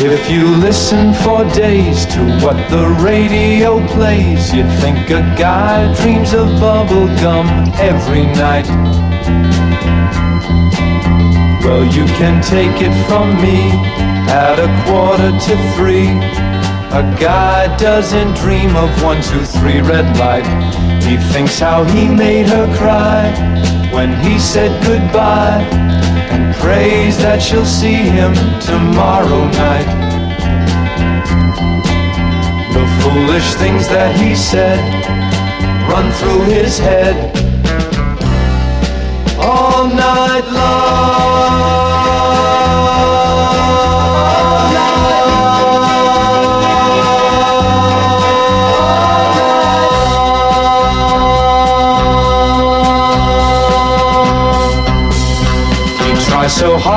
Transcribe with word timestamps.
If 0.00 0.30
you 0.30 0.46
listen 0.46 1.12
for 1.12 1.42
days 1.50 2.06
to 2.06 2.20
what 2.38 2.56
the 2.70 2.86
radio 3.02 3.84
plays, 3.88 4.54
you'd 4.54 4.70
think 4.80 5.10
a 5.10 5.22
guy 5.36 5.92
dreams 6.00 6.32
of 6.32 6.46
bubblegum 6.60 7.74
every 7.80 8.26
night. 8.26 8.68
Well, 11.64 11.84
you 11.84 12.04
can 12.14 12.40
take 12.42 12.80
it 12.80 12.94
from 13.08 13.34
me 13.42 13.72
at 14.30 14.60
a 14.60 14.70
quarter 14.86 15.32
to 15.32 15.72
three. 15.74 16.10
A 16.96 17.02
guy 17.18 17.76
doesn't 17.76 18.36
dream 18.36 18.76
of 18.76 19.02
one, 19.02 19.20
two, 19.20 19.44
three, 19.44 19.80
red 19.80 20.16
light. 20.16 20.46
He 21.02 21.16
thinks 21.32 21.58
how 21.58 21.82
he 21.82 22.06
made 22.06 22.46
her 22.46 22.72
cry 22.76 23.77
when 23.92 24.10
he 24.20 24.38
said 24.38 24.70
goodbye 24.84 25.62
and 26.30 26.54
prays 26.56 27.16
that 27.18 27.40
she'll 27.42 27.64
see 27.64 27.94
him 27.94 28.34
tomorrow 28.60 29.44
night. 29.66 29.90
The 32.74 32.86
foolish 33.02 33.54
things 33.54 33.88
that 33.88 34.14
he 34.20 34.34
said 34.34 34.78
run 35.90 36.12
through 36.18 36.44
his 36.54 36.78
head 36.78 37.16
all 39.40 39.86
night 39.88 40.44
long. 40.52 41.07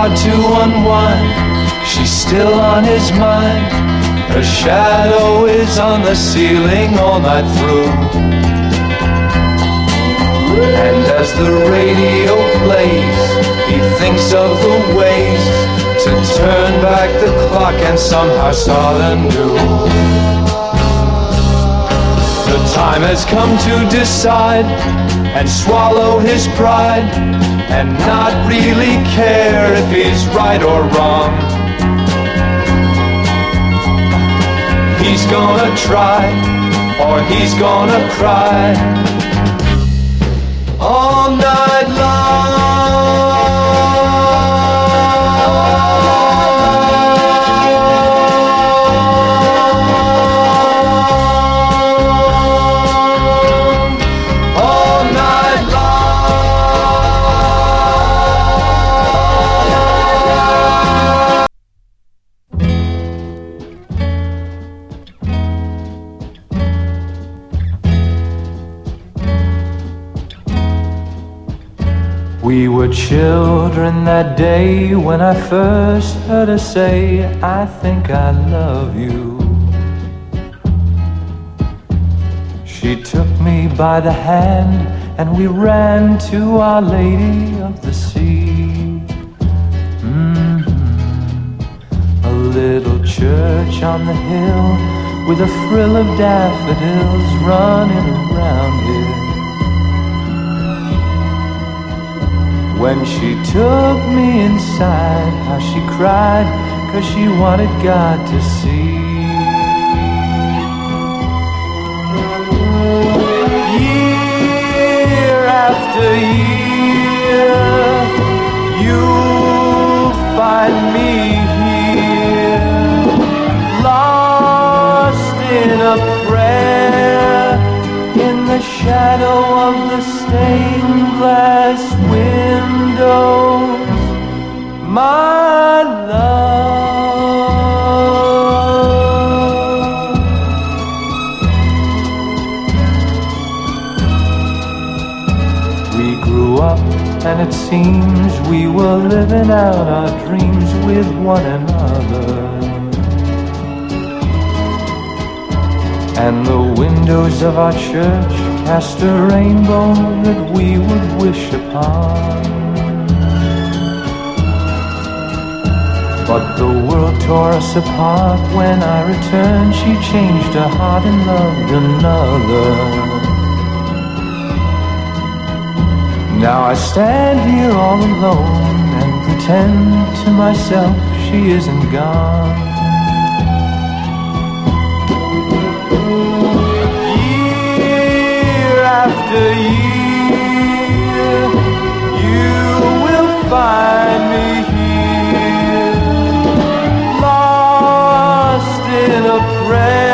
Hard 0.01 0.17
to 0.17 0.33
unwind, 0.63 1.85
she's 1.85 2.09
still 2.09 2.55
on 2.55 2.83
his 2.83 3.11
mind. 3.11 3.71
Her 4.33 4.41
shadow 4.41 5.45
is 5.45 5.77
on 5.77 6.01
the 6.01 6.15
ceiling 6.15 6.97
all 6.97 7.19
night 7.19 7.45
through. 7.57 7.91
And 10.87 11.03
as 11.21 11.31
the 11.37 11.51
radio 11.69 12.33
plays, 12.63 13.19
he 13.69 13.77
thinks 13.99 14.33
of 14.33 14.57
the 14.65 14.77
ways 14.97 15.45
to 16.03 16.11
turn 16.35 16.81
back 16.81 17.09
the 17.21 17.31
clock 17.47 17.75
and 17.89 17.99
somehow 17.99 18.51
start 18.53 19.01
anew. 19.01 20.40
Time 22.69 23.01
has 23.01 23.25
come 23.25 23.57
to 23.57 23.89
decide 23.89 24.65
and 25.35 25.49
swallow 25.49 26.19
his 26.19 26.47
pride 26.49 27.09
and 27.69 27.91
not 28.05 28.31
really 28.47 28.95
care 29.11 29.73
if 29.73 29.87
he's 29.91 30.27
right 30.35 30.61
or 30.61 30.81
wrong. 30.93 31.31
He's 35.03 35.25
gonna 35.25 35.75
try 35.75 36.27
or 37.01 37.21
he's 37.33 37.53
gonna 37.55 38.09
cry 38.11 39.20
We 72.51 72.67
were 72.67 72.89
children 72.89 74.03
that 74.03 74.35
day 74.37 74.93
when 74.93 75.21
I 75.21 75.33
first 75.49 76.17
heard 76.27 76.49
her 76.49 76.57
say, 76.57 77.23
I 77.41 77.65
think 77.81 78.09
I 78.09 78.31
love 78.49 78.93
you. 78.99 79.39
She 82.65 83.01
took 83.01 83.29
me 83.39 83.69
by 83.77 84.01
the 84.01 84.11
hand 84.11 84.75
and 85.17 85.37
we 85.37 85.47
ran 85.47 86.19
to 86.31 86.39
Our 86.57 86.81
Lady 86.81 87.61
of 87.61 87.81
the 87.85 87.93
Sea. 87.93 89.01
Mhm. 90.03 90.57
A 92.31 92.33
little 92.59 92.99
church 93.17 93.75
on 93.81 93.99
the 94.05 94.17
hill 94.29 94.67
with 95.27 95.39
a 95.39 95.51
frill 95.63 95.95
of 96.03 96.07
daffodils 96.17 97.29
running 97.47 98.07
around 98.19 98.83
it. 98.99 99.30
When 102.91 103.05
she 103.05 103.31
took 103.53 103.99
me 104.17 104.41
inside, 104.41 105.33
how 105.47 105.59
she 105.59 105.79
cried, 105.95 106.45
cause 106.91 107.05
she 107.05 107.25
wanted 107.41 107.71
God 107.81 108.19
to 108.31 108.41
see. 108.57 108.99
Year 113.79 115.39
after 115.67 116.09
year, 116.43 117.55
you'll 118.83 120.11
find 120.35 120.77
me 120.95 121.13
here, 121.63 122.59
lost 123.87 125.37
in 125.61 125.71
a 125.93 125.97
prayer 126.27 127.55
in 128.27 128.35
the 128.51 128.59
shadow 128.59 129.39
of 129.67 129.75
the 129.91 130.01
stained 130.01 131.07
glass 131.19 131.60
and 147.23 147.39
it 147.47 147.53
seems 147.53 148.31
we 148.49 148.67
were 148.67 148.97
living 148.97 149.51
out 149.51 149.87
our 149.87 150.09
dreams 150.25 150.73
with 150.85 151.07
one 151.23 151.45
another. 151.45 152.51
And 156.17 156.45
the 156.45 156.81
windows 156.81 157.43
of 157.43 157.57
our 157.57 157.73
church 157.73 158.35
cast 158.65 159.01
a 159.01 159.27
rainbow 159.29 159.93
that 160.23 160.51
we 160.51 160.79
would 160.79 161.21
wish 161.21 161.53
upon. 161.53 162.41
But 166.25 166.55
the 166.57 166.87
world 166.87 167.21
tore 167.21 167.51
us 167.51 167.75
apart 167.75 168.39
when 168.55 168.81
I 168.81 168.99
returned. 169.13 169.75
She 169.75 169.93
changed 170.11 170.53
her 170.55 170.69
heart 170.69 171.05
and 171.05 171.27
loved 171.27 171.71
another. 171.71 173.30
Now 176.41 176.63
I 176.63 176.73
stand 176.73 177.39
here 177.51 177.71
all 177.71 178.01
alone 178.01 178.89
and 178.99 179.11
pretend 179.25 180.17
to 180.25 180.31
myself 180.31 180.97
she 181.29 181.51
isn't 181.51 181.91
gone. 181.91 182.80